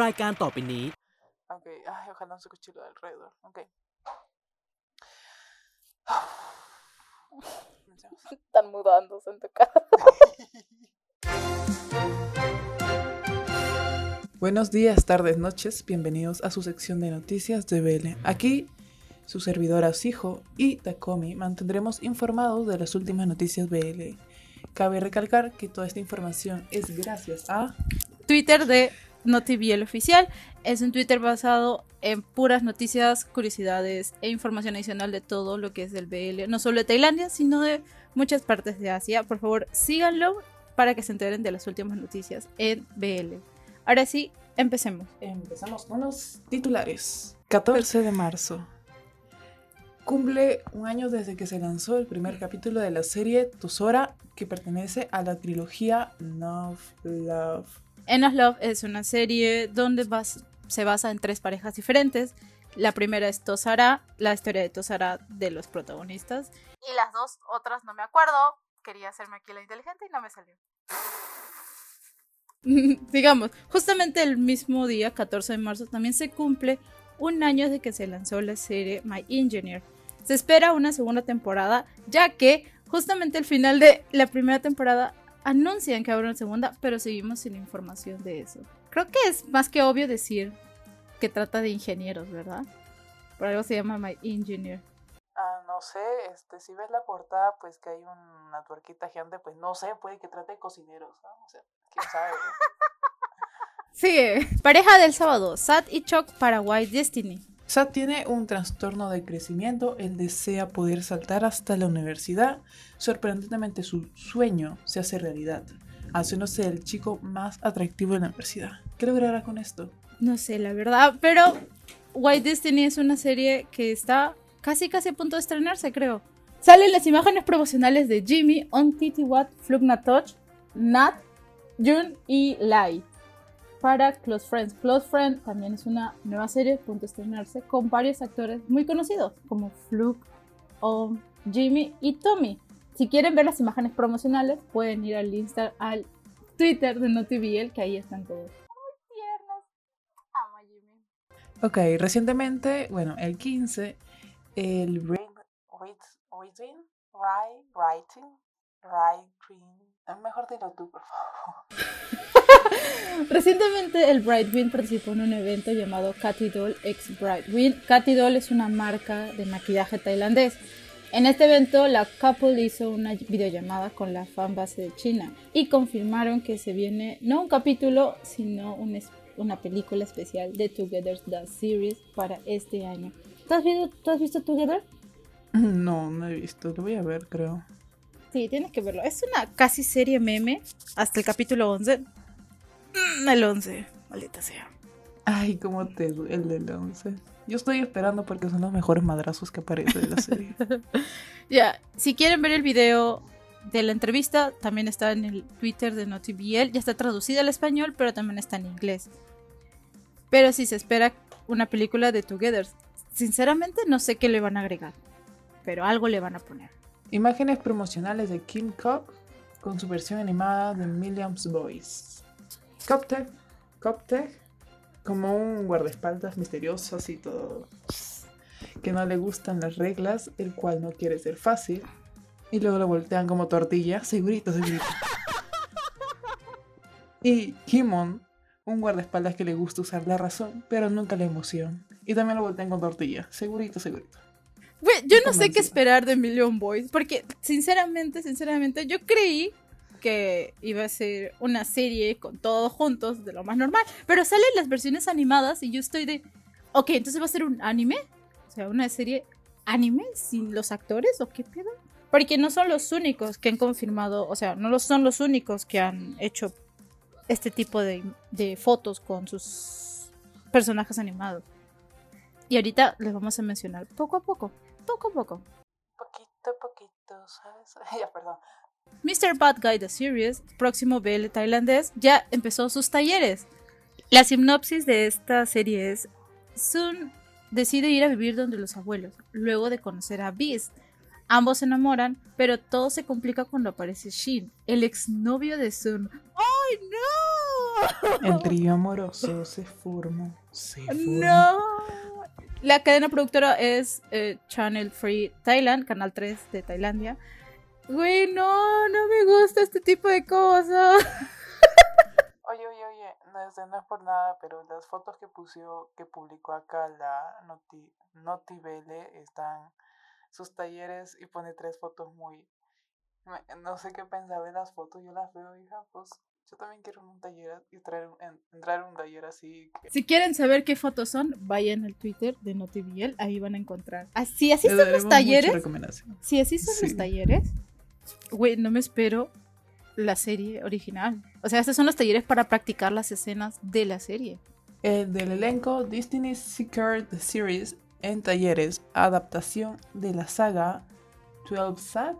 [0.00, 0.84] รายการต่อไปนี้
[1.56, 3.32] Ok, ay, ojalá no se escuche lo de alrededor.
[3.48, 3.58] Ok.
[7.84, 8.20] Comencemos.
[8.30, 9.80] Están mudándose en tu casa.
[14.38, 15.84] Buenos días, tardes, noches.
[15.86, 18.06] Bienvenidos a su sección de noticias de BL.
[18.24, 18.68] Aquí,
[19.24, 24.18] su servidora Sijo y Takomi mantendremos informados de las últimas noticias BL.
[24.74, 27.74] Cabe recalcar que toda esta información es gracias a
[28.26, 28.92] Twitter de
[29.23, 30.27] NotiBL Oficial.
[30.63, 35.83] Es un Twitter basado en puras noticias, curiosidades e información adicional de todo lo que
[35.83, 36.49] es del BL.
[36.49, 37.81] No solo de Tailandia, sino de
[38.15, 39.23] muchas partes de Asia.
[39.23, 40.37] Por favor, síganlo
[40.75, 43.35] para que se enteren de las últimas noticias en BL.
[43.85, 45.07] Ahora sí, empecemos.
[45.21, 47.35] Empezamos con los titulares.
[47.49, 48.65] 14 de marzo.
[50.05, 54.45] Cumple un año desde que se lanzó el primer capítulo de la serie Tosora, que
[54.45, 57.67] pertenece a la trilogía Love Love.
[58.05, 60.07] Enough Love es una serie donde
[60.67, 62.35] se basa en tres parejas diferentes.
[62.75, 66.51] La primera es Tosara, la historia de Tosara de los protagonistas.
[66.89, 68.57] Y las dos otras no me acuerdo.
[68.83, 70.55] Quería hacerme aquí la inteligente y no me salió.
[73.11, 76.79] Digamos, justamente el mismo día, 14 de marzo, también se cumple
[77.19, 79.81] un año de que se lanzó la serie My Engineer.
[80.23, 85.13] Se espera una segunda temporada, ya que justamente al final de la primera temporada
[85.43, 88.59] anuncian que habrá una segunda, pero seguimos sin información de eso.
[88.89, 90.53] Creo que es más que obvio decir
[91.19, 92.63] que trata de ingenieros, ¿verdad?
[93.37, 94.81] Por algo se llama My Engineer.
[95.35, 95.99] Ah, no sé,
[96.31, 100.19] este, si ves la portada, pues que hay una tuerquita gigante, pues no sé, puede
[100.19, 101.29] que trate de cocineros, ¿no?
[101.45, 102.31] O sea, quién sabe.
[102.31, 102.37] ¿no?
[103.91, 104.47] Sigue.
[104.61, 107.52] Pareja del sábado, Sad y Choc para White Destiny.
[107.73, 112.59] Sad tiene un trastorno de crecimiento, él desea poder saltar hasta la universidad.
[112.99, 115.63] Sorprendentemente su sueño se hace realidad,
[116.13, 118.73] haciéndose el chico más atractivo de la universidad.
[118.99, 119.89] ¿Qué logrará con esto?
[120.19, 121.57] No sé, la verdad, pero
[122.13, 126.21] White Destiny es una serie que está casi casi a punto de estrenarse, creo.
[126.59, 130.33] Salen las imágenes promocionales de Jimmy, On Titi Wat, Flugna Touch,
[130.75, 131.15] Nat,
[131.79, 133.03] Jun y Lai
[133.83, 134.73] para Close Friends.
[134.75, 138.85] Close Friends también es una nueva serie a punto de estrenarse con varios actores muy
[138.85, 140.25] conocidos como Fluke,
[140.79, 141.21] On,
[141.51, 142.61] Jimmy y Tommy.
[142.95, 146.05] Si quieren ver las imágenes promocionales, pueden ir al Insta, al
[146.57, 148.49] Twitter de NotiBL, que ahí están todos.
[148.49, 149.65] Muy tiernos.
[150.31, 151.03] Amo a Jimmy.
[151.61, 153.97] Ok, recientemente, bueno, el 15,
[154.55, 155.27] el Reading,
[156.31, 158.37] Writing, Writing,
[160.21, 161.63] mejor dilo tú, por favor.
[163.29, 167.73] Recientemente el Brightwing participó en un evento llamado Cathy Doll X Brightwing.
[167.87, 170.57] Cathy Doll es una marca de maquillaje tailandés.
[171.11, 176.41] En este evento la couple hizo una videollamada con la fanbase de China y confirmaron
[176.41, 181.45] que se viene no un capítulo sino un es- una película especial de Together the
[181.47, 183.11] Series para este año.
[183.47, 184.83] ¿Tú has, visto, ¿Tú has visto Together?
[185.53, 187.63] No, no he visto, lo voy a ver, creo.
[188.33, 189.03] Sí, tienes que verlo.
[189.03, 190.63] Es una casi serie meme
[190.95, 191.99] hasta el capítulo 11.
[191.99, 194.67] Mm, El 11, maldita sea.
[195.23, 197.13] Ay, cómo te duele el 11.
[197.45, 200.55] Yo estoy esperando porque son los mejores madrazos que aparecen de la serie.
[201.49, 203.21] Ya, si quieren ver el video
[203.71, 206.71] de la entrevista, también está en el Twitter de NotiBL.
[206.71, 209.09] Ya está traducida al español, pero también está en inglés.
[210.31, 211.13] Pero sí se espera
[211.47, 212.65] una película de Together.
[213.13, 214.93] Sinceramente no sé qué le van a agregar,
[215.65, 216.71] pero algo le van a poner.
[217.13, 219.03] Imágenes promocionales de Kim Cobb
[219.61, 222.23] con su versión animada de Millions Boys.
[222.87, 223.29] Coptech,
[223.79, 224.31] Coptech,
[225.03, 227.67] como un guardaespaldas misterioso así todo.
[228.81, 231.83] Que no le gustan las reglas, el cual no quiere ser fácil.
[232.49, 234.83] Y luego lo voltean como tortilla, segurito, segurito.
[237.21, 238.23] Y Kimon,
[238.65, 241.85] un guardaespaldas que le gusta usar la razón, pero nunca la emoción.
[242.07, 244.17] Y también lo voltean con tortilla, segurito, segurito.
[245.05, 249.53] Yo no sé qué esperar de Million Boys, porque sinceramente, sinceramente, yo creí
[250.01, 254.45] que iba a ser una serie con todos juntos, de lo más normal, pero salen
[254.55, 256.21] las versiones animadas y yo estoy de,
[256.73, 257.95] ok, entonces va a ser un anime,
[258.49, 259.23] o sea, una serie
[259.65, 261.69] anime sin los actores o qué pedo,
[262.11, 265.79] porque no son los únicos que han confirmado, o sea, no son los únicos que
[265.79, 266.53] han hecho
[267.29, 270.09] este tipo de, de fotos con sus
[270.51, 271.43] personajes animados.
[272.49, 274.51] Y ahorita les vamos a mencionar poco a poco
[274.85, 275.41] poco a poco.
[275.97, 277.75] Poquito a poquito, ¿sabes?
[277.99, 278.35] ya, perdón.
[279.03, 279.37] Mr.
[279.37, 283.47] Bad Guy The Series, próximo BL tailandés, ya empezó sus talleres.
[284.09, 286.07] La sinopsis de esta serie es:
[286.55, 287.11] Sun
[287.51, 290.73] decide ir a vivir donde los abuelos, luego de conocer a Beast.
[291.27, 296.09] Ambos se enamoran, pero todo se complica cuando aparece Shin, el exnovio de Sun.
[296.35, 298.27] ¡Ay, no!
[298.27, 300.37] El trío amoroso se formó.
[300.51, 301.01] Se formó.
[301.25, 301.72] No.
[302.63, 307.17] La cadena productora es eh, Channel Free Thailand, Canal 3 de Tailandia.
[307.89, 311.03] Güey, no, no me gusta este tipo de cosas.
[312.43, 316.53] Oye, oye, oye, no no es por nada, pero las fotos que puso, que publicó
[316.53, 319.69] acá la Noti, Notibele están
[320.29, 322.47] sus talleres y pone tres fotos muy...
[323.57, 326.11] No sé qué pensaba de las fotos, yo las veo, hija, pues
[326.49, 329.71] yo también quiero un taller y traer, un- en- entrar en un taller así.
[329.81, 333.57] que- Si quieren saber qué fotos son, vayan al Twitter de NotiBL, ahí van a
[333.57, 334.07] encontrar.
[334.13, 335.51] Así, así Le son los talleres.
[336.21, 336.95] Si así son los Sí.
[336.97, 337.49] talleres,
[338.31, 339.31] güey, no me espero
[339.95, 341.21] la serie original.
[341.41, 344.39] O sea, estos son los talleres para practicar las escenas de la serie.
[344.81, 350.83] El del elenco Disney Secret Series en talleres, adaptación de la saga
[351.49, 352.17] 12 Sat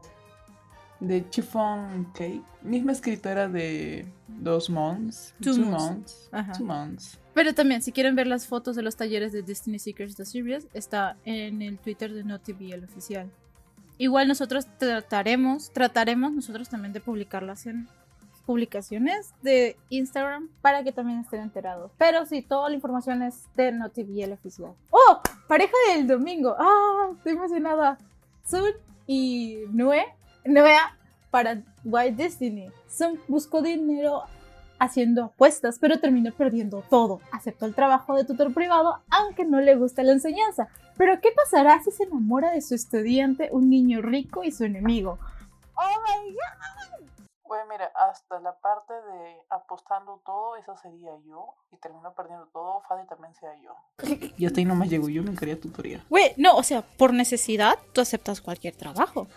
[1.04, 5.84] de Chiffon Cake, misma escritora de Dos Months, Two Two Months.
[5.84, 6.52] Months, Ajá.
[6.54, 7.20] Two Months.
[7.34, 10.68] Pero también, si quieren ver las fotos de los talleres de Destiny Secrets The Series,
[10.74, 13.30] está en el Twitter de NotiBL oficial.
[13.98, 17.88] Igual nosotros trataremos, trataremos nosotros también de publicarlas en
[18.46, 21.92] publicaciones de Instagram para que también estén enterados.
[21.98, 24.74] Pero sí, toda la información es de NotiBL oficial.
[24.90, 25.22] ¡Oh!
[25.48, 26.56] Pareja del domingo.
[26.58, 27.12] ¡Ah!
[27.16, 27.98] estoy emocionada.
[28.46, 28.72] Sun
[29.08, 30.04] y Nue,
[30.46, 30.98] Nuea
[31.32, 32.70] para White Destiny.
[32.88, 34.24] Sun buscó dinero
[34.80, 37.22] haciendo apuestas, pero terminó perdiendo todo.
[37.32, 40.68] Aceptó el trabajo de tutor privado, aunque no le gusta la enseñanza.
[40.98, 45.18] Pero ¿qué pasará si se enamora de su estudiante, un niño rico y su enemigo?
[45.76, 46.93] ¡Oh my god!
[47.54, 51.54] Güey, mira, hasta la parte de apostando todo, esa sería yo.
[51.72, 53.76] Y termino perdiendo todo, fácil también sea yo.
[54.40, 56.04] Y hasta ahí nomás llego, yo nunca haría tutoría.
[56.10, 59.28] Güey, no, o sea, por necesidad tú aceptas cualquier trabajo.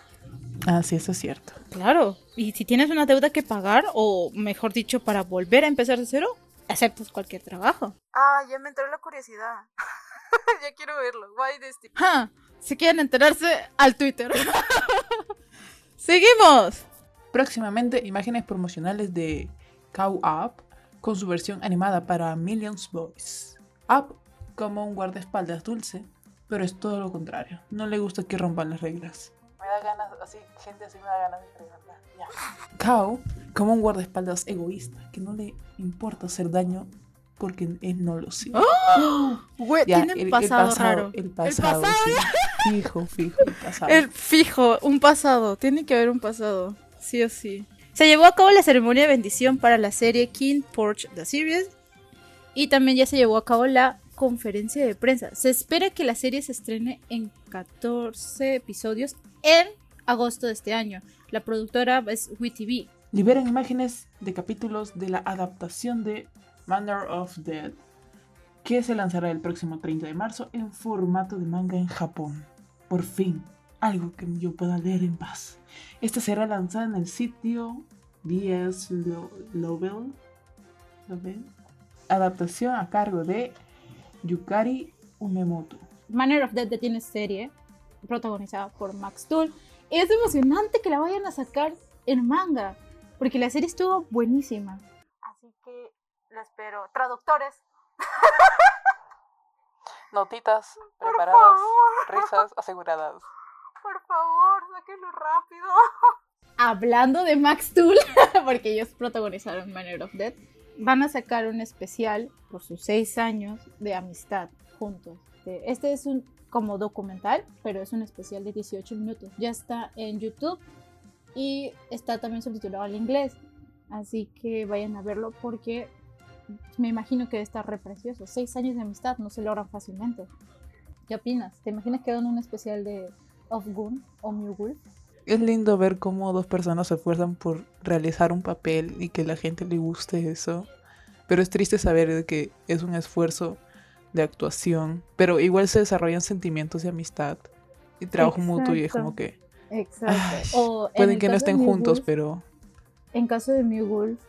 [0.65, 1.53] Ah, sí, eso es cierto.
[1.69, 2.17] Claro.
[2.35, 6.07] Y si tienes una deuda que pagar, o mejor dicho, para volver a empezar de
[6.07, 6.35] cero,
[6.67, 7.93] aceptas cualquier trabajo.
[8.13, 9.57] Ah, ya me entró la curiosidad.
[10.63, 11.27] ya quiero verlo.
[11.37, 11.93] Why Destiny?
[11.95, 12.31] ¡Ja!
[12.61, 14.33] Si quieren enterarse, al Twitter.
[15.97, 16.87] ¡Seguimos!
[17.31, 19.49] Próximamente, imágenes promocionales de
[19.93, 20.63] Cow Up
[21.01, 23.57] con su versión animada para Millions Boys.
[23.89, 24.15] Up
[24.55, 26.03] como un guardaespaldas dulce,
[26.47, 27.59] pero es todo lo contrario.
[27.69, 29.31] No le gusta que rompan las reglas.
[29.59, 31.93] Me da ganas, así, gente así me da ganas de fregarla.
[32.83, 33.19] Cow
[33.53, 36.87] como un guardaespaldas egoísta, que no le importa hacer daño
[37.37, 38.59] porque él no lo siente.
[39.57, 41.11] Güey, Ya, tienen el- el pasado, raro.
[41.13, 42.03] El pasado, pasado.
[42.05, 42.11] sí.
[42.69, 43.91] Fijo, fijo, el pasado.
[43.91, 45.55] El fijo, un pasado.
[45.57, 46.75] Tiene que haber un pasado.
[46.99, 47.65] Sí o sí.
[47.93, 51.69] Se llevó a cabo la ceremonia de bendición para la serie King Porch The Series.
[52.53, 55.33] Y también ya se llevó a cabo la conferencia de prensa.
[55.35, 59.67] Se espera que la serie se estrene en 14 episodios en
[60.05, 61.01] agosto de este año.
[61.29, 62.87] La productora es WeTV.
[63.11, 66.27] liberan imágenes de capítulos de la adaptación de
[66.65, 67.71] Manor of Dead,
[68.63, 72.45] que se lanzará el próximo 30 de marzo en formato de manga en Japón.
[72.89, 73.43] Por fin,
[73.79, 75.57] algo que yo pueda leer en paz.
[76.01, 77.77] Esta será lanzada en el sitio
[78.23, 80.13] DS Lo- Lovell.
[81.07, 81.45] Lovell.
[82.09, 83.53] Adaptación a cargo de
[84.23, 85.77] Yukari Umemoto.
[86.09, 87.51] Manner of Death tiene serie
[88.07, 89.53] protagonizada por Max Tool.
[89.89, 91.73] Y es emocionante que la vayan a sacar
[92.05, 92.75] en manga,
[93.19, 94.77] porque la serie estuvo buenísima.
[95.21, 95.91] Así que
[96.29, 96.89] lo espero.
[96.93, 97.55] Traductores.
[100.11, 101.57] Notitas favor.
[102.09, 103.21] risas aseguradas.
[103.87, 105.65] Por favor, sáquenlo rápido.
[106.57, 107.95] Hablando de Max Tool,
[108.45, 110.35] porque ellos protagonizaron Manner of Death,
[110.77, 115.17] van a sacar un especial por sus seis años de amistad juntos.
[115.45, 119.31] Este es un como documental, pero es un especial de 18 minutos.
[119.37, 120.59] Ya está en YouTube
[121.33, 123.37] y está también subtitulado al inglés.
[123.89, 125.87] Así que vayan a verlo porque
[126.77, 128.27] me imagino que estar re precioso.
[128.27, 130.27] Seis años de amistad no se logran fácilmente.
[131.07, 131.57] ¿Qué opinas?
[131.61, 133.09] ¿Te imaginas que hagan un especial de
[133.49, 134.75] Of Gun o?
[135.25, 139.35] Es lindo ver cómo dos personas se esfuerzan por realizar un papel y que la
[139.35, 140.65] gente le guste eso.
[141.27, 143.57] Pero es triste saber que es un esfuerzo
[144.13, 147.37] de actuación, pero igual se desarrollan sentimientos de amistad
[147.99, 149.37] y trabajo mutuo y es como que
[149.69, 150.15] Exacto.
[150.15, 152.43] ay, O en pueden que no estén juntos, Wolf, pero
[153.13, 154.19] En caso de Mew Wolf,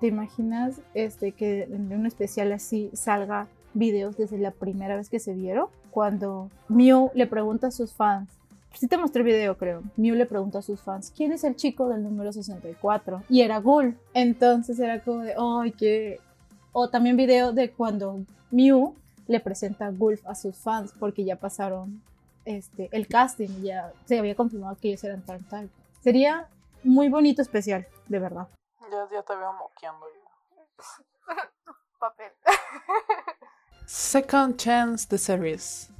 [0.00, 5.20] ¿te imaginas este, que en un especial así salga videos desde la primera vez que
[5.20, 5.66] se vieron?
[5.90, 8.30] Cuando Mew le pregunta a sus fans,
[8.74, 11.56] sí te mostré el video creo, Mew le pregunta a sus fans, ¿quién es el
[11.56, 13.22] chico del número 64?
[13.28, 13.98] Y era Ghoul.
[14.14, 16.20] Entonces era como de, ¡ay, qué!
[16.72, 18.20] O también video de cuando
[18.50, 18.94] Mew
[19.26, 22.02] le presenta a Gulf a sus fans porque ya pasaron
[22.44, 25.70] este, el casting, ya se había confirmado que ellos eran tal tal.
[26.00, 26.48] Sería
[26.82, 28.48] muy bonito especial, de verdad.
[28.90, 30.06] ya, ya te veo moqueando.
[31.98, 32.32] papel.
[33.86, 35.90] Second Chance The Series.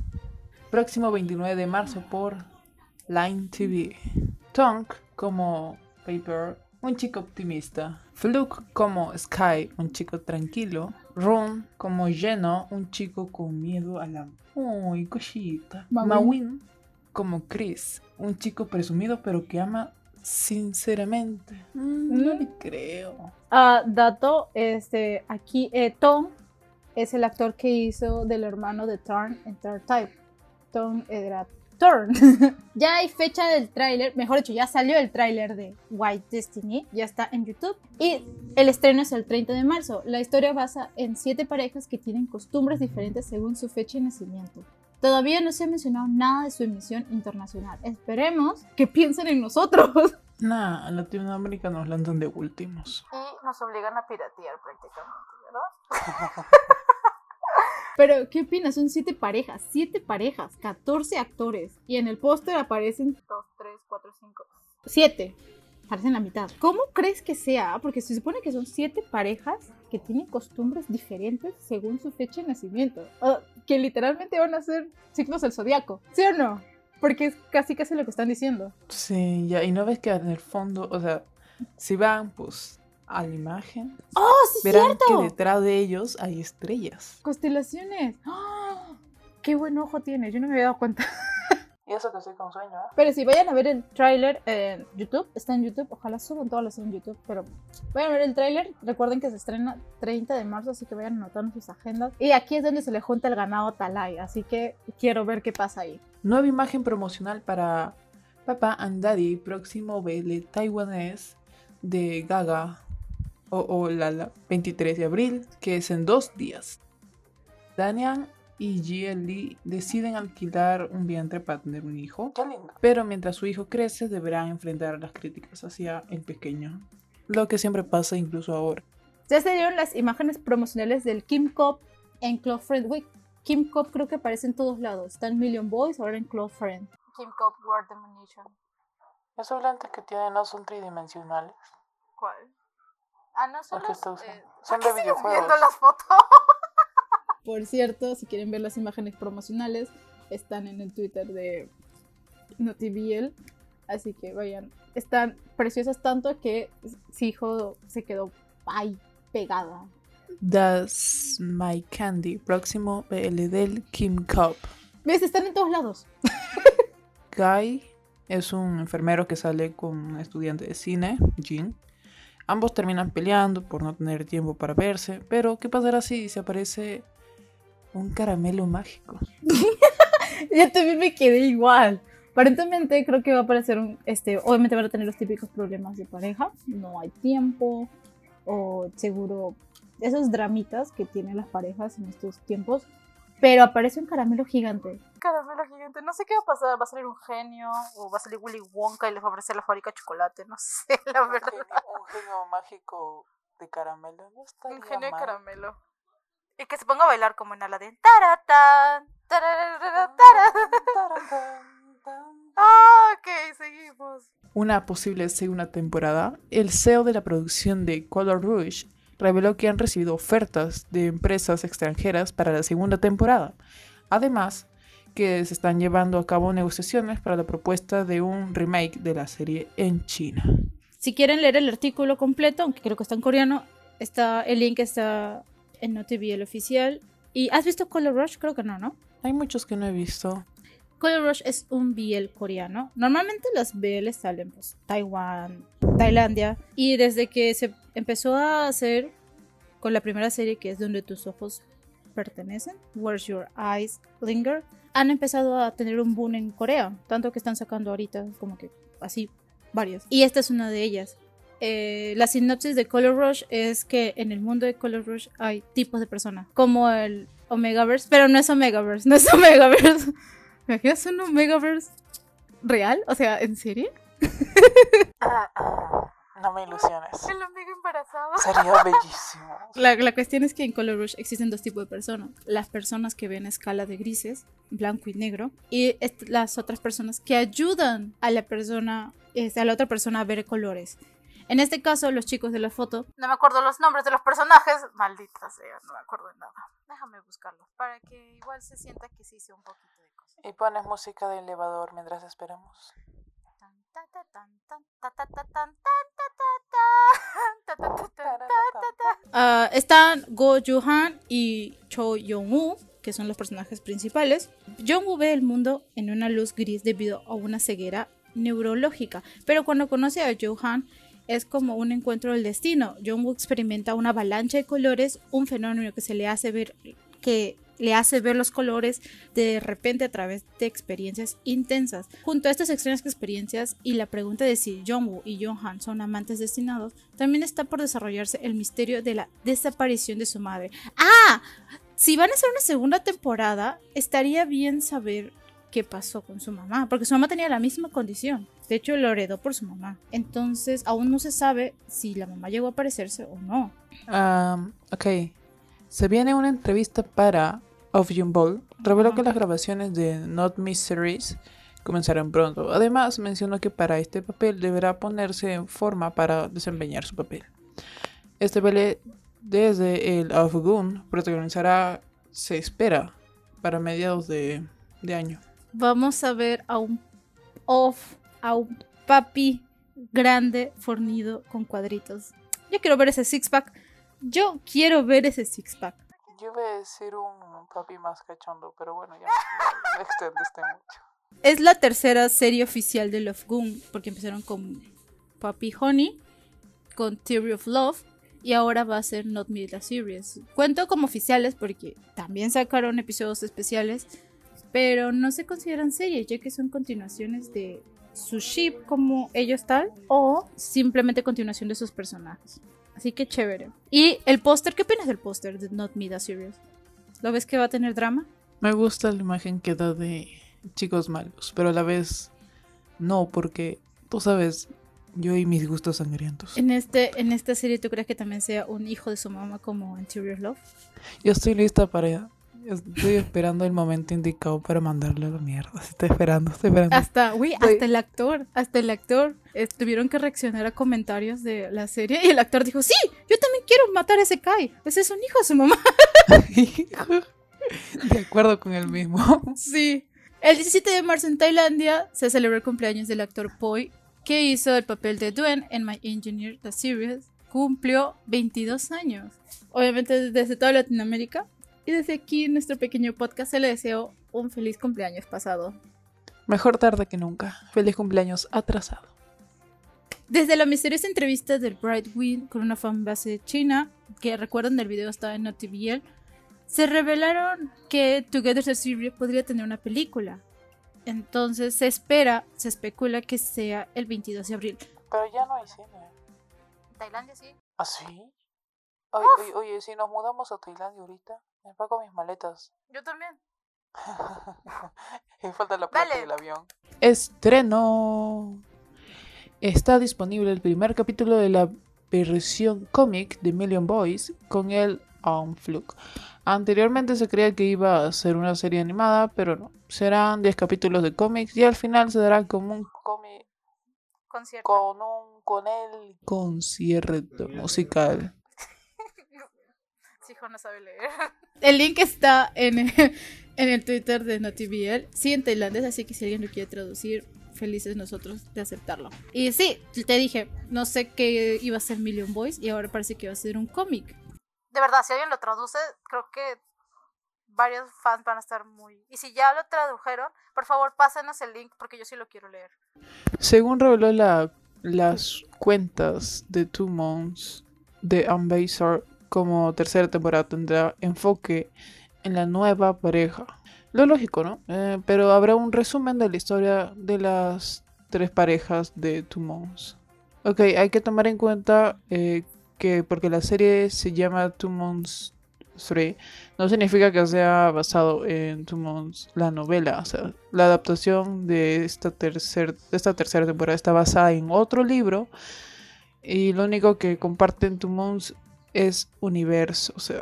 [0.71, 2.37] Próximo 29 de marzo por
[3.09, 3.97] Line TV.
[4.53, 8.01] Tonk como Paper, un chico optimista.
[8.13, 10.93] Fluke como Sky, un chico tranquilo.
[11.15, 14.29] Ron como Geno, un chico con miedo a la...
[14.55, 15.87] ¡Uy, cosita!
[15.91, 16.09] Mawin.
[16.09, 16.61] Mawin
[17.13, 21.55] como Chris, un chico presumido pero que ama sinceramente.
[21.75, 23.33] Mm, no le creo.
[23.51, 26.29] Ah, dato, este, aquí eh, Tom
[26.95, 30.13] es el actor que hizo del hermano de Turn en Third Type.
[30.73, 31.47] Tom era
[31.79, 32.13] Turn.
[32.75, 37.05] ya hay fecha del tráiler, mejor dicho, ya salió el tráiler de White Destiny, ya
[37.05, 37.77] está en YouTube.
[37.99, 38.25] Y
[38.57, 40.03] el estreno es el 30 de marzo.
[40.05, 44.65] La historia basa en siete parejas que tienen costumbres diferentes según su fecha de nacimiento.
[45.01, 47.79] Todavía no se ha mencionado nada de su emisión internacional.
[47.85, 49.91] Esperemos que piensen en nosotros.
[50.41, 53.05] Nah, en Latinoamérica nos lanzan de últimos.
[53.11, 56.47] Y nos obligan a piratear prácticamente, ¿verdad?
[57.97, 58.75] Pero, ¿qué opinas?
[58.77, 61.73] Son siete parejas, siete parejas, 14 actores.
[61.87, 64.45] Y en el póster aparecen 2, 3, 4, 5.
[64.87, 65.35] siete.
[65.89, 66.51] Parecen la mitad.
[66.59, 67.79] ¿Cómo crees que sea?
[67.81, 72.49] Porque se supone que son siete parejas que tienen costumbres diferentes según su fecha de
[72.49, 73.09] nacimiento.
[73.67, 76.03] Que literalmente van a ser signos del zodiaco.
[76.13, 76.61] ¿Sí o no?
[77.01, 78.73] Porque es casi casi lo que están diciendo.
[78.89, 81.25] Sí, ya, y no ves que en el fondo, o sea,
[81.79, 85.05] si van pues a la imagen, ¡Oh, sí, verán cierto!
[85.09, 87.19] que detrás de ellos hay estrellas.
[87.23, 88.17] Constelaciones.
[88.27, 88.93] ¡Ah!
[89.43, 90.31] ¡Qué buen ojo tiene!
[90.31, 91.05] Yo no me había dado cuenta.
[91.89, 92.91] Y eso que estoy con sueño, ¿eh?
[92.97, 96.63] Pero si vayan a ver el tráiler en YouTube, está en YouTube, ojalá suban todas
[96.63, 97.47] las en YouTube, pero
[97.95, 101.15] vayan a ver el tráiler, recuerden que se estrena 30 de marzo, así que vayan
[101.15, 102.13] anotando sus agendas.
[102.19, 105.51] Y aquí es donde se le junta el ganado Talay, así que quiero ver qué
[105.51, 105.99] pasa ahí.
[106.23, 107.95] Nueva imagen promocional para
[108.45, 111.39] Papa and Daddy, próximo baile taiwanés
[111.81, 112.81] de Gaga
[113.51, 116.81] o, o Lala, 23 de abril, que es en dos días.
[117.77, 118.27] Daniel
[118.59, 122.33] y Lee deciden alquilar un vientre para tener un hijo.
[122.81, 126.81] Pero mientras su hijo crece, deberán enfrentar las críticas hacia el pequeño.
[127.29, 128.83] Lo que siempre pasa incluso ahora.
[129.29, 131.81] Ya se dieron las imágenes promocionales del Kim Cop
[132.21, 133.07] en Club Friend Week.
[133.45, 135.15] Kim Cop creo que aparece en todos lados.
[135.15, 136.89] Está en Million Boys, ahora en Club Friend.
[137.17, 138.47] Kim Cop War Domination.
[139.37, 141.53] Esos lentes que tienen no son tridimensionales.
[142.19, 142.35] ¿Cuál?
[143.41, 143.95] Ah, no son eh,
[144.65, 145.33] son ¿por qué de videojuegos.
[145.33, 146.07] viendo las fotos?
[147.45, 149.89] Por cierto, si quieren ver las imágenes promocionales,
[150.29, 151.71] están en el Twitter de
[152.59, 153.33] NotiBL.
[153.87, 154.73] Así que vayan.
[154.97, 156.69] Están preciosas tanto que
[157.17, 158.33] su hijo se quedó
[158.67, 158.99] ahí
[159.33, 159.87] pegada.
[160.51, 164.57] That's My Candy, próximo BL del Kim Cup.
[165.05, 165.23] ¿Ves?
[165.23, 166.07] Están en todos lados.
[167.37, 167.83] Guy
[168.29, 171.77] es un enfermero que sale con un estudiante de cine, Jin.
[172.49, 177.03] Ambos terminan peleando por no tener tiempo para verse, pero ¿qué pasará si se aparece
[177.93, 179.19] un caramelo mágico?
[179.43, 182.01] Yo también me quedé igual.
[182.33, 185.99] Aparentemente creo que va a aparecer un, este, obviamente van a tener los típicos problemas
[185.99, 187.87] de pareja, no hay tiempo,
[188.47, 189.55] o seguro
[190.01, 192.85] esos dramitas que tienen las parejas en estos tiempos,
[193.43, 194.99] pero aparece un caramelo gigante.
[195.19, 196.03] Caramelo gigante.
[196.03, 196.79] No sé qué va a pasar.
[196.79, 197.71] ¿Va a salir un genio?
[197.97, 200.45] ¿O va a salir Willy Wonka y les va a ofrecer la fábrica de chocolate?
[200.47, 201.53] No sé, la verdad.
[202.01, 203.27] Un genio mágico
[203.59, 205.77] de caramelo no está Un genio de caramelo.
[206.57, 207.99] Y que se ponga a bailar como en Aladdin.
[208.03, 209.79] Taratán, taran.
[212.57, 214.29] Ah, ok, seguimos.
[214.55, 219.79] Una posible segunda temporada, el CEO de la producción de Color Rouge reveló que han
[219.79, 223.55] recibido ofertas de empresas extranjeras para la segunda temporada.
[224.11, 224.67] Además,
[225.19, 229.27] que se están llevando a cabo negociaciones para la propuesta de un remake de la
[229.27, 230.45] serie en China.
[230.97, 233.65] Si quieren leer el artículo completo, aunque creo que está en coreano,
[233.99, 235.43] está el link está
[235.81, 237.01] en NotiBL oficial.
[237.33, 238.37] ¿Y has visto Color Rush?
[238.39, 238.95] Creo que no, ¿no?
[239.25, 240.45] Hay muchos que no he visto.
[241.01, 242.93] Color Rush es un BL coreano.
[242.95, 245.65] Normalmente los BL salen pues Taiwán,
[245.99, 246.57] Tailandia.
[246.77, 249.11] Y desde que se empezó a hacer
[249.81, 251.63] con la primera serie que es Donde tus ojos
[252.15, 254.63] pertenecen, Where's Your Eyes Linger,
[254.99, 256.93] han empezado a tener un boom en Corea.
[257.07, 259.31] Tanto que están sacando ahorita como que así
[259.73, 260.05] varias.
[260.11, 261.17] Y esta es una de ellas.
[261.61, 265.63] Eh, la sinopsis de Color Rush es que en el mundo de Color Rush hay
[265.73, 270.13] tipos de personas, como el Omegaverse, pero no es Omegaverse, no es Omegaverse.
[270.67, 271.91] ¿Me imaginas un Omegaverse
[272.63, 273.01] real?
[273.07, 273.91] O sea, ¿en serio?
[276.43, 277.29] No me ilusiones.
[277.29, 278.37] El amigo embarazado.
[278.39, 279.59] Sería bellísimo.
[279.75, 282.31] La, la cuestión es que en Color Rush existen dos tipos de personas.
[282.45, 287.37] Las personas que ven escala de grises, blanco y negro, y las otras personas que
[287.37, 289.13] ayudan a la persona,
[289.57, 290.99] a la otra persona a ver colores.
[291.49, 294.21] En este caso, los chicos de la foto No me acuerdo los nombres de los
[294.21, 294.85] personajes.
[294.95, 296.53] Maldita sea, no me acuerdo de nada.
[296.89, 300.41] Déjame buscarlos para que igual se sienta que sí hice un poquito de cosas.
[300.45, 302.93] Y pones música de elevador mientras esperamos.
[309.73, 314.51] Están Go Johan y Cho Yong-woo, que son los personajes principales.
[314.87, 319.89] Jong-woo ve el mundo en una luz gris debido a una ceguera neurológica, pero cuando
[319.89, 320.89] conoce a Johan
[321.27, 322.97] es como un encuentro del destino.
[323.05, 326.75] Jong-woo experimenta una avalancha de colores, un fenómeno que se le hace ver
[327.21, 329.01] que le hace ver los colores
[329.35, 332.07] de repente a través de experiencias intensas.
[332.23, 336.39] Junto a estas extrañas experiencias y la pregunta de si Jungwoo y Jonghan son amantes
[336.39, 340.71] destinados, también está por desarrollarse el misterio de la desaparición de su madre.
[340.97, 341.43] ¡Ah!
[341.97, 345.33] Si van a hacer una segunda temporada, estaría bien saber
[345.73, 348.49] qué pasó con su mamá, porque su mamá tenía la misma condición.
[348.69, 349.99] De hecho, lo heredó por su mamá.
[350.13, 353.73] Entonces, aún no se sabe si la mamá llegó a aparecerse o no.
[354.93, 355.07] Ok.
[355.89, 358.63] Se viene una entrevista para Of Ball.
[358.79, 361.39] Reveló que las grabaciones de Not Me Series
[361.83, 362.71] comenzarán pronto.
[362.71, 367.45] Además, mencionó que para este papel deberá ponerse en forma para desempeñar su papel.
[368.41, 369.01] Este ballet,
[369.41, 373.15] desde el Of Gun, protagonizará, se espera,
[373.63, 374.65] para mediados de,
[375.03, 375.41] de año.
[375.73, 377.01] Vamos a ver a un
[377.67, 379.63] off, a un papi
[380.13, 382.33] grande, fornido, con cuadritos.
[382.71, 383.73] Yo quiero ver ese six pack.
[384.21, 385.95] Yo quiero ver ese six pack.
[386.41, 389.27] Yo a decir un papi más cachondo, pero bueno, ya
[389.97, 391.01] me extendiste mucho.
[391.43, 394.83] Es la tercera serie oficial de Love Gun, porque empezaron con
[395.41, 396.21] Papi Honey,
[396.95, 398.05] con Theory of Love,
[398.43, 400.41] y ahora va a ser Not Me the Series.
[400.55, 404.07] Cuento como oficiales porque también sacaron episodios especiales,
[404.71, 409.93] pero no se consideran series, ya que son continuaciones de su ship como ellos tal,
[410.07, 412.61] o simplemente continuación de sus personajes.
[412.99, 413.71] Así que chévere.
[413.93, 416.57] Y el póster, ¿qué opinas del póster de Not Me the Series?
[417.23, 418.27] ¿Lo ves que va a tener drama?
[418.59, 420.27] Me gusta la imagen que da de
[420.75, 422.33] chicos malos, pero a la vez
[422.99, 424.67] no, porque tú sabes,
[425.15, 426.59] yo y mis gustos sangrientos.
[426.59, 429.61] En, este, en esta serie, ¿tú crees que también sea un hijo de su mamá
[429.61, 430.09] como en
[430.43, 430.59] Love?
[431.23, 432.29] Yo estoy lista para...
[432.67, 435.73] Estoy esperando el momento indicado para mandarle la mierda.
[435.81, 436.95] Estoy esperando, estoy esperando.
[436.97, 437.73] Hasta, güey, Güey.
[437.73, 442.21] hasta el actor, hasta el actor eh, tuvieron que reaccionar a comentarios de la serie
[442.25, 444.73] y el actor dijo, sí, yo también quiero matar a ese Kai.
[444.85, 445.79] Ese es un hijo de su mamá.
[448.13, 449.19] de acuerdo con el mismo.
[449.57, 450.07] Sí.
[450.41, 453.91] El 17 de marzo en Tailandia se celebró el cumpleaños del actor Poi,
[454.25, 457.25] que hizo el papel de Duen en My Engineer, The Series.
[457.51, 459.33] Cumplió 22 años.
[459.71, 461.47] Obviamente desde toda Latinoamérica.
[461.89, 465.73] Y desde aquí en nuestro pequeño podcast se le deseo un feliz cumpleaños pasado.
[466.47, 467.57] Mejor tarde que nunca.
[467.73, 469.09] Feliz cumpleaños atrasado.
[470.29, 475.09] Desde la misteriosa entrevista del Bright Wing con una fanbase china, que recuerdan del video
[475.09, 476.03] está en NoTVL,
[476.67, 480.41] se revelaron que Together the Series podría tener una película.
[481.07, 484.79] Entonces se espera, se especula que sea el 22 de abril.
[485.11, 485.87] Pero ya no hay cine.
[486.99, 487.57] Tailandia sí.
[487.79, 488.31] ¿Ah, sí?
[489.11, 492.73] Oye, oye, oye, si nos mudamos a Tailandia ahorita, me pago mis maletas.
[492.89, 493.39] Yo también.
[495.43, 496.21] y falta la plata Dale.
[496.23, 496.67] del avión.
[497.01, 498.63] Estreno.
[499.61, 501.69] Está disponible el primer capítulo de la
[502.11, 505.85] versión cómic de Million Boys con el Unflug.
[506.45, 509.71] Anteriormente se creía que iba a ser una serie animada, pero no.
[509.89, 513.47] Serán 10 capítulos de cómics y al final se dará como un cómic
[514.27, 514.65] Concierto.
[514.65, 518.35] con un con el concierto musical.
[520.39, 521.11] Hijo no sabe leer.
[521.61, 522.93] El link está en el,
[523.57, 527.25] en el Twitter de NoTVL, sí en tailandés, así que si alguien lo quiere traducir,
[527.55, 529.11] felices nosotros de aceptarlo.
[529.33, 533.17] Y sí, te dije, no sé qué iba a ser Million Boys y ahora parece
[533.17, 534.15] que va a ser un cómic.
[534.71, 536.61] De verdad, si alguien lo traduce, creo que
[537.49, 539.05] varios fans van a estar muy...
[539.09, 542.49] Y si ya lo tradujeron, por favor, pásenos el link porque yo sí lo quiero
[542.49, 542.71] leer.
[543.41, 547.65] Según reveló la- las cuentas de Two Months
[548.03, 551.71] de Ambassador, como tercera temporada tendrá enfoque
[552.23, 553.47] en la nueva pareja.
[553.93, 554.61] Lo lógico, ¿no?
[554.69, 559.97] Eh, pero habrá un resumen de la historia de las tres parejas de Two Months.
[560.45, 562.43] Ok, hay que tomar en cuenta eh,
[562.79, 565.35] que porque la serie se llama Two Months
[565.79, 566.17] 3,
[566.59, 570.01] no significa que sea basado en Two Months, la novela.
[570.01, 575.29] O sea, la adaptación de esta, tercer, esta tercera temporada está basada en otro libro.
[576.23, 578.35] Y lo único que comparten Two Months
[578.79, 579.93] es universo.
[579.97, 580.21] O sea,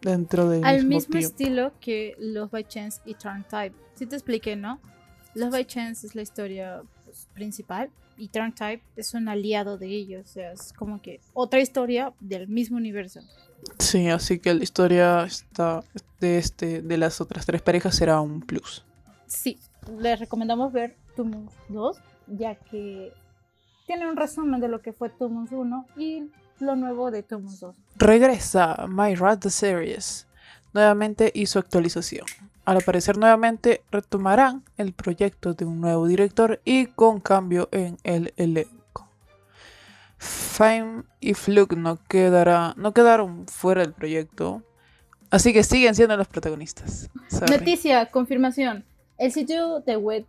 [0.00, 3.74] dentro del Al mismo, estilo que Love by Chance y Turn Type.
[3.94, 4.80] Sí te expliqué, ¿no?
[5.34, 9.88] Love by Chance es la historia pues, principal y Turn Type es un aliado de
[9.88, 10.30] ellos.
[10.30, 13.20] O sea, es como que otra historia del mismo universo.
[13.78, 15.82] Sí, así que la historia está
[16.20, 18.84] de este de las otras tres parejas será un plus.
[19.26, 19.58] Sí,
[19.98, 23.12] les recomendamos ver Two Moons 2, ya que
[23.86, 27.40] tiene un resumen de lo que fue Two Moons 1 y lo nuevo de Two
[27.40, 27.76] Moons 2.
[27.96, 30.26] Regresa My Rat the Series
[30.72, 32.26] nuevamente y su actualización.
[32.64, 38.34] Al aparecer nuevamente retomarán el proyecto de un nuevo director y con cambio en el
[38.36, 39.08] elenco.
[40.18, 44.62] Fame y Fluke no, quedará, no quedaron fuera del proyecto,
[45.30, 47.08] así que siguen siendo los protagonistas.
[47.28, 47.56] Sorry.
[47.56, 48.84] Noticia, confirmación.
[49.18, 50.26] El sitio de web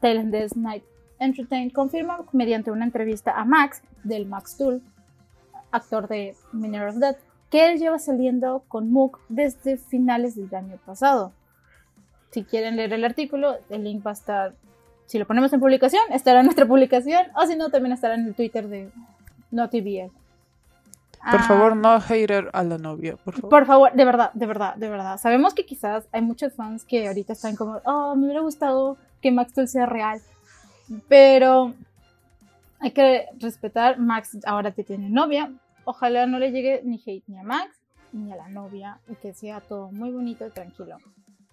[0.00, 0.84] Thailandese Night
[1.18, 4.82] Entertain confirma mediante una entrevista a Max, del Max Tool,
[5.74, 7.18] actor de Miner of Death,
[7.50, 11.32] que él lleva saliendo con Mook desde finales del año pasado.
[12.30, 14.54] Si quieren leer el artículo, el link va a estar,
[15.06, 18.26] si lo ponemos en publicación, estará en nuestra publicación, o si no, también estará en
[18.26, 18.90] el Twitter de
[19.50, 20.10] NotiBL.
[21.30, 23.50] Por Ah, favor, no hater a la novia, por favor.
[23.50, 25.16] Por favor, de verdad, de verdad, de verdad.
[25.18, 29.30] Sabemos que quizás hay muchos fans que ahorita están como, oh, me hubiera gustado que
[29.30, 30.20] Maxwell sea real.
[31.08, 31.72] Pero
[32.80, 35.50] hay que respetar, Max ahora te tiene novia.
[35.84, 37.70] Ojalá no le llegue ni hate ni a Max
[38.12, 40.98] ni a la novia y que sea todo muy bonito y tranquilo.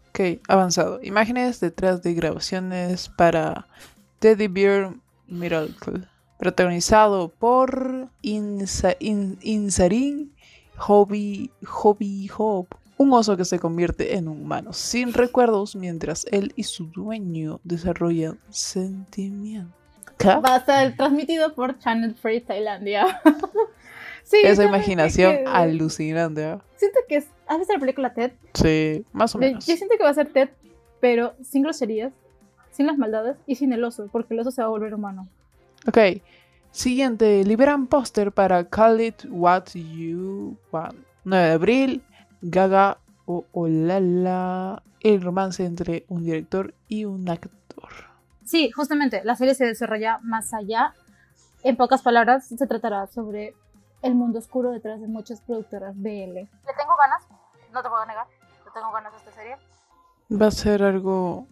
[0.09, 0.99] Ok, avanzado.
[1.01, 3.67] Imágenes detrás de grabaciones para
[4.19, 4.93] Teddy Bear
[5.27, 6.03] Miracle.
[6.37, 10.33] Protagonizado por Insa, In- Insarin
[10.77, 12.67] Hobby, Hobby Hob.
[12.97, 17.59] Un oso que se convierte en un humano sin recuerdos mientras él y su dueño
[17.63, 19.73] desarrollan sentimientos.
[20.23, 23.19] Va a estar transmitido por Channel Free Tailandia.
[24.23, 26.57] sí, Esa yo imaginación que- alucinante.
[26.75, 27.27] Siento que es.
[27.47, 28.31] ¿Has visto la película Ted?
[28.53, 29.63] Sí, más o Yo menos.
[29.65, 30.49] siento que va a ser Ted,
[30.99, 32.13] pero sin groserías,
[32.71, 35.27] sin las maldades y sin el oso, porque el oso se va a volver humano.
[35.87, 35.97] Ok.
[36.71, 40.95] Siguiente, liberan póster para Call It What You Want.
[41.25, 42.03] 9 de abril,
[42.41, 44.81] Gaga o Olala.
[45.01, 47.89] El romance entre un director y un actor.
[48.45, 50.93] Sí, justamente, la serie se desarrolla más allá.
[51.63, 53.53] En pocas palabras, se tratará sobre
[54.01, 56.07] el mundo oscuro detrás de muchas productoras BL.
[56.33, 57.27] Le tengo ganas,
[57.73, 58.27] no te puedo negar.
[58.65, 59.55] Le tengo ganas a esta serie.
[60.31, 61.47] Va a ser algo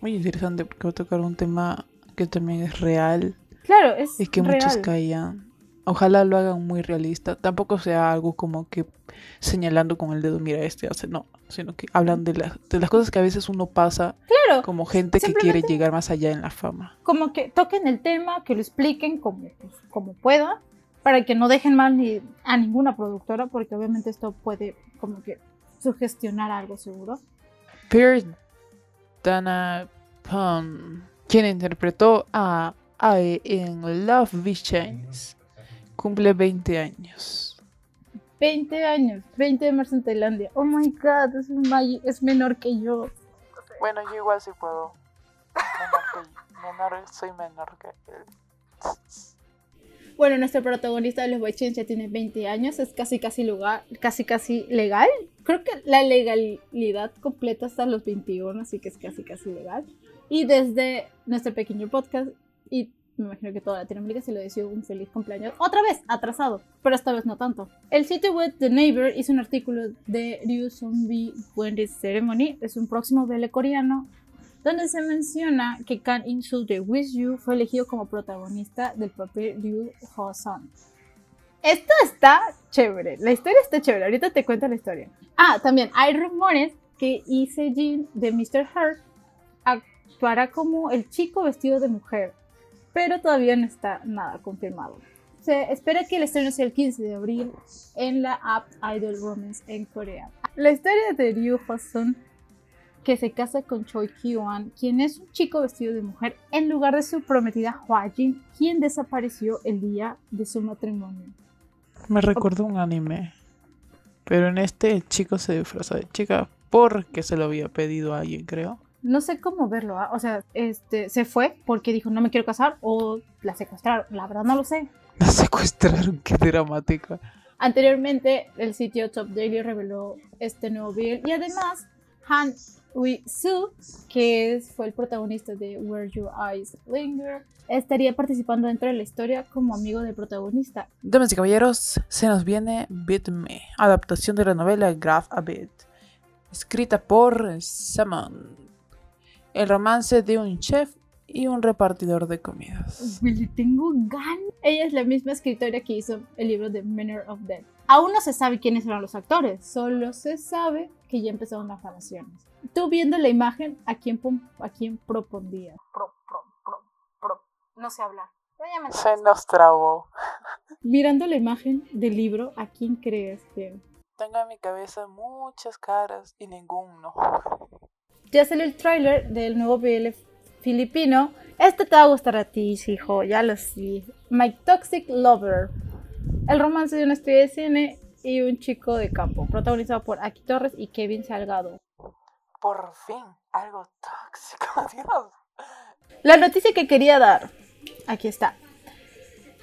[0.00, 1.84] muy interesante porque va a tocar un tema
[2.16, 4.54] que también es real Claro, es y que real.
[4.56, 5.46] muchos callan.
[5.84, 7.36] Ojalá lo hagan muy realista.
[7.36, 8.84] Tampoco sea algo como que
[9.40, 11.06] señalando con el dedo, mira, este hace.
[11.08, 14.62] No, sino que hablan de, las de las cosas que a veces uno pasa Claro,
[14.62, 16.96] como gente que quiere llegar más allá en la fama.
[17.02, 20.58] como que toquen el tema, que lo expliquen como, pues, como puedan,
[21.02, 25.38] para que no dejen mal ni a ninguna productora, porque obviamente esto puede como que
[25.82, 27.18] sugestionar algo seguro.
[27.88, 28.24] Pierre
[29.22, 29.88] Dana
[30.22, 35.36] Pun, quien interpretó a Ae en Love Visions,
[35.96, 37.56] cumple 20 años.
[38.38, 40.50] 20 años, 20 de marzo en Tailandia.
[40.54, 41.64] Oh my god, es, un
[42.04, 43.10] es menor que yo.
[43.80, 44.92] Bueno, yo igual sí puedo.
[46.62, 48.24] Menor, soy menor que él.
[50.20, 54.26] Bueno, nuestro protagonista de los Boychens ya tiene 20 años, es casi casi lugar, casi
[54.26, 55.08] casi legal.
[55.44, 59.86] Creo que la legalidad completa hasta los 21, así que es casi casi legal.
[60.28, 62.28] Y desde nuestro pequeño podcast,
[62.68, 65.54] y me imagino que toda Latinoamérica se le deseó un feliz cumpleaños.
[65.56, 67.70] Otra vez, atrasado, pero esta vez no tanto.
[67.90, 72.88] El sitio web The Neighbor hizo un artículo de Ryu Zombie Wendy Ceremony, es un
[72.88, 74.06] próximo BL coreano
[74.62, 79.60] donde se menciona que Kang In-soo de With You fue elegido como protagonista del papel
[79.62, 80.70] Ryu Ho-sun.
[81.62, 85.08] Esto está chévere, la historia está chévere, ahorita te cuento la historia.
[85.36, 88.66] Ah, también hay rumores que Lee Se-jin de Mr.
[88.74, 89.00] Heart
[89.64, 92.32] actuará como el chico vestido de mujer,
[92.92, 94.98] pero todavía no está nada confirmado.
[95.40, 97.52] Se espera que el estreno sea el 15 de abril
[97.96, 100.30] en la app Idol Romance en Corea.
[100.56, 102.16] La historia de Ryu Ho-sun
[103.04, 106.94] que se casa con Choi Ki-wan, quien es un chico vestido de mujer, en lugar
[106.94, 111.26] de su prometida Hwa Jin, quien desapareció el día de su matrimonio.
[112.08, 113.32] Me recordó un anime.
[114.24, 118.20] Pero en este el chico se disfraza de chica porque se lo había pedido a
[118.20, 118.78] alguien, creo.
[119.02, 120.10] No sé cómo verlo, ¿ah?
[120.12, 124.26] o sea, este, se fue porque dijo no me quiero casar o la secuestraron, la
[124.26, 124.88] verdad no lo sé.
[125.18, 127.18] La secuestraron, qué dramática.
[127.58, 131.86] Anteriormente, el sitio Top Daily reveló este nuevo video y además
[132.26, 132.54] Han
[132.94, 133.70] Ui-soo,
[134.08, 139.02] que es- fue el protagonista de Where Your Eyes Linger, estaría participando dentro de la
[139.02, 140.88] historia como amigo del protagonista.
[141.02, 145.70] Damas y caballeros, se nos viene Beat Me, adaptación de la novela Graph a Bit,
[146.50, 148.56] escrita por Samon.
[149.54, 150.94] El romance de un chef
[151.28, 153.20] y un repartidor de comidas.
[153.22, 154.52] Le tengo ganas.
[154.62, 157.64] Ella es la misma escritora que hizo el libro de Manner of Death.
[157.86, 161.80] Aún no se sabe quiénes eran los actores, solo se sabe que ya empezaron las
[161.82, 162.32] grabaciones.
[162.74, 164.20] Tú viendo la imagen, ¿a quién,
[164.58, 165.76] a quién propondrías?
[165.92, 166.76] Pro, pro, pro,
[167.20, 167.40] pro.
[167.76, 168.26] No sé hablar.
[168.90, 170.06] Se nos trabó.
[170.82, 173.80] Mirando la imagen del libro, ¿a quién crees que...?
[174.16, 177.14] Tengo en mi cabeza muchas caras y ninguno.
[178.30, 180.08] Ya salió el tráiler del nuevo BL
[180.60, 181.32] filipino.
[181.58, 184.04] Este te va a gustar a ti, hijo, ya lo sé.
[184.28, 185.70] My Toxic Lover.
[186.48, 190.42] El romance de una estrella de cine y un chico de campo, protagonizado por Aki
[190.42, 191.78] Torres y Kevin Salgado.
[192.60, 195.32] Por fin, algo tóxico, Dios.
[196.22, 197.50] La noticia que quería dar,
[198.06, 198.54] aquí está.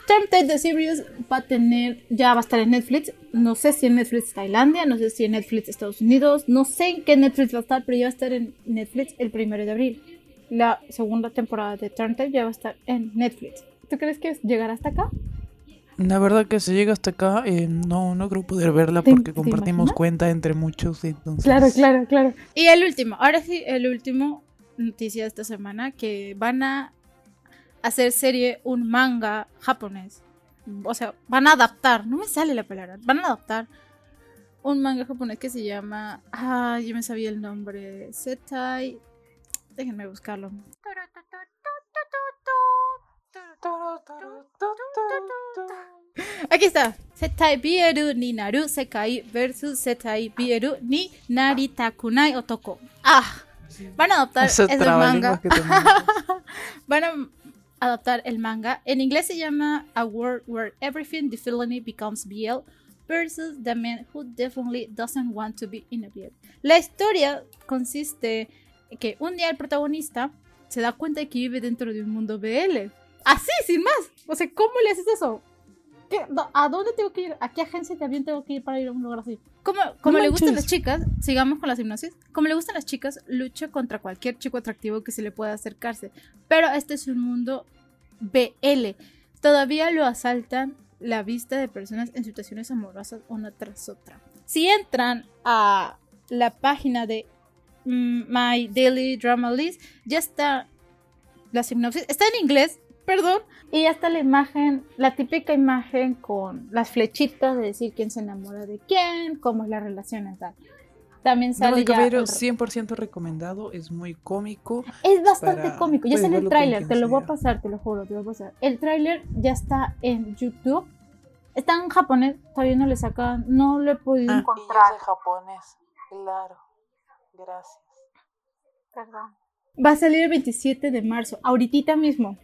[0.07, 3.11] Tempted the Series va a tener, ya va a estar en Netflix.
[3.33, 6.87] No sé si en Netflix Tailandia, no sé si en Netflix Estados Unidos, no sé
[6.87, 9.65] en qué Netflix va a estar, pero ya va a estar en Netflix el primero
[9.65, 10.03] de abril.
[10.49, 13.65] La segunda temporada de Tempted ya va a estar en Netflix.
[13.89, 15.09] ¿Tú crees que llegará hasta acá?
[15.97, 19.33] La verdad que si llega hasta acá, eh, no, no creo poder verla ¿Te- porque
[19.33, 21.03] compartimos cuenta entre muchos.
[21.03, 21.43] Entonces...
[21.43, 22.33] Claro, claro, claro.
[22.53, 24.43] Y el último, ahora sí, el último
[24.77, 26.93] noticia de esta semana, que van a
[27.81, 30.21] hacer serie un manga japonés.
[30.83, 33.67] O sea, van a adaptar, no me sale la palabra, van a adaptar
[34.61, 38.99] un manga japonés que se llama, ah, yo me sabía el nombre, Setai,
[39.75, 40.51] déjenme buscarlo.
[46.49, 46.95] Aquí está.
[47.13, 52.79] Setai Bieru ni Naru Sekai versus Setai Bieru ni Naritakunai Otoko.
[53.03, 53.43] Ah,
[53.95, 56.43] van a adaptar ese trabalenguas manga.
[56.87, 57.29] Van a
[57.79, 58.81] adaptar el manga.
[58.85, 62.61] En inglés se llama A World Where Everything the Villainy Becomes BL
[63.07, 66.33] versus The Man Who Definitely Doesn't Want to Be in a BL.
[66.61, 68.47] La historia consiste
[68.89, 70.31] en que un día el protagonista
[70.67, 72.91] se da cuenta de que vive dentro de un mundo BL.
[73.27, 74.09] Así, sin más.
[74.25, 75.41] O sea, ¿cómo le haces eso?
[76.09, 76.25] ¿Qué?
[76.53, 77.35] ¿A dónde tengo que ir?
[77.41, 79.37] ¿A qué agencia de avión tengo que ir para ir a un lugar así?
[79.63, 82.13] Como, como No le gustan las chicas, sigamos con las hipnosis.
[82.31, 86.09] Como le gustan las chicas, lucha contra cualquier chico atractivo que se le pueda acercarse.
[86.47, 87.65] Pero este es un mundo
[88.21, 88.95] BL.
[89.41, 94.21] Todavía lo asaltan la vista de personas en situaciones amorosas una tras otra.
[94.45, 95.97] Si entran a
[96.29, 97.25] la página de
[97.83, 100.69] mm, My Daily Drama List, ya está
[101.51, 102.05] la sinopsis.
[102.07, 103.41] Está en inglés, perdón.
[103.71, 108.19] Y ya está la imagen, la típica imagen con las flechitas de decir quién se
[108.19, 110.53] enamora de quién, cómo es la relación y tal.
[111.23, 114.85] También sale y ya caballeros, el- 100% recomendado, es muy cómico.
[115.03, 116.07] es bastante para- cómico.
[116.07, 118.23] Ya está en el tráiler, te lo voy a pasar, te lo juro, te lo
[118.23, 118.53] voy a pasar.
[118.61, 120.85] El tráiler ya está en YouTube.
[121.55, 124.97] Está en japonés, todavía no le sacan, no lo he podido Ah, encontrar.
[124.99, 125.77] japonés,
[126.09, 126.55] claro.
[127.33, 127.79] Gracias.
[128.93, 129.35] Perdón.
[129.83, 132.37] Va a salir el 27 de marzo, ahorita mismo,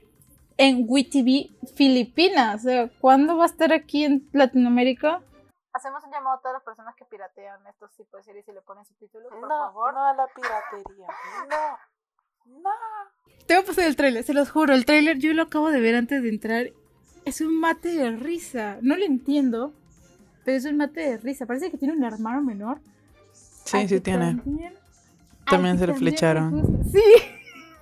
[0.58, 2.62] en WeTV Filipinas.
[2.62, 5.22] O sea, ¿cuándo va a estar aquí en Latinoamérica?
[5.74, 8.62] Hacemos un llamado a todas las personas que piratean estos tipos de series y le
[8.62, 9.94] ponen subtítulos, por no, favor.
[9.94, 11.08] no a la piratería.
[11.50, 12.70] No, no.
[13.48, 14.74] Te voy a pasar el tráiler, se los juro.
[14.74, 16.68] El tráiler yo lo acabo de ver antes de entrar.
[17.26, 18.78] Es un mate de risa.
[18.82, 19.74] No lo entiendo,
[20.46, 21.46] pero es un mate de risa.
[21.46, 22.80] Parece que tiene un hermano menor.
[23.32, 24.42] Sí, sí tiene.
[25.46, 26.84] También, se le flecharon.
[26.86, 27.04] Sí.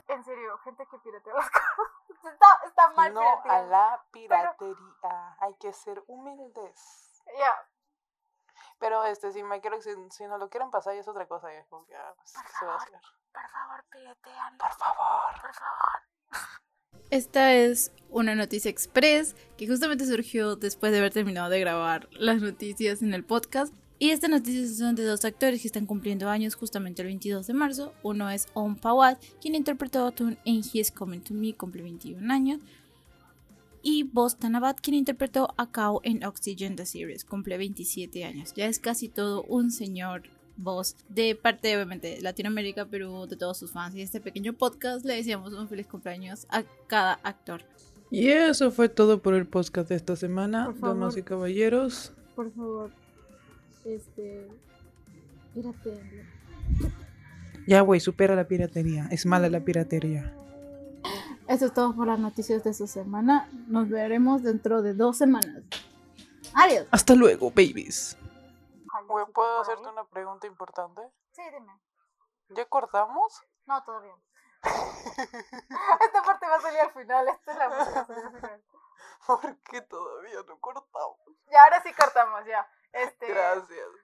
[0.08, 2.01] En serio, gente que piratea las cosas.
[2.24, 5.38] Está, está mal No a la piratería.
[5.40, 7.24] Hay que ser humildes.
[7.38, 7.56] Ya,
[8.80, 11.52] Pero este, si me quiero, si, si no lo quieren pasar, ya es otra cosa.
[11.54, 12.94] Ya como que, ah, pues, ¿qué se va a hacer?
[13.32, 14.58] por favor, piratean.
[14.58, 15.42] Por favor.
[15.42, 16.02] Por favor.
[17.10, 22.42] Esta es una noticia express que justamente surgió después de haber terminado de grabar las
[22.42, 23.74] noticias en el podcast.
[24.02, 27.54] Y estas noticias son de dos actores que están cumpliendo años justamente el 22 de
[27.54, 27.94] marzo.
[28.02, 31.84] Uno es On Pawat, quien interpretó a Tun en He is Coming to Me, cumple
[31.84, 32.62] 21 años.
[33.84, 38.56] Y Boss Tanabat, quien interpretó a Kao en Oxygen The Series, cumple 27 años.
[38.56, 40.24] Ya es casi todo un señor
[40.58, 43.94] voz de parte obviamente de Latinoamérica, pero de todos sus fans.
[43.94, 47.62] Y este pequeño podcast le decíamos un feliz cumpleaños a cada actor.
[48.10, 52.14] Y eso fue todo por el podcast de esta semana, damas y caballeros.
[52.36, 52.92] Por favor,
[53.86, 54.48] este.
[55.54, 56.28] Pírate.
[57.68, 59.08] Ya, güey, supera la piratería.
[59.12, 60.34] Es mala la piratería.
[61.48, 63.50] Eso es todo por las noticias de esta semana.
[63.68, 65.64] Nos veremos dentro de dos semanas.
[66.54, 66.88] Adiós.
[66.92, 68.18] Hasta luego, babies.
[69.08, 71.02] Güey, ¿puedo hacerte una pregunta importante?
[71.32, 71.74] Sí, dime.
[72.50, 73.42] ¿Ya cortamos?
[73.66, 74.16] No, todo bien.
[74.64, 77.28] Esta parte va a salir al final.
[77.28, 78.64] Esta es la música va a salir al final.
[79.28, 81.18] ¿Por qué todavía no cortamos?
[81.52, 82.68] Ya, ahora sí cortamos, ya.
[82.94, 84.02] Este, Gracias.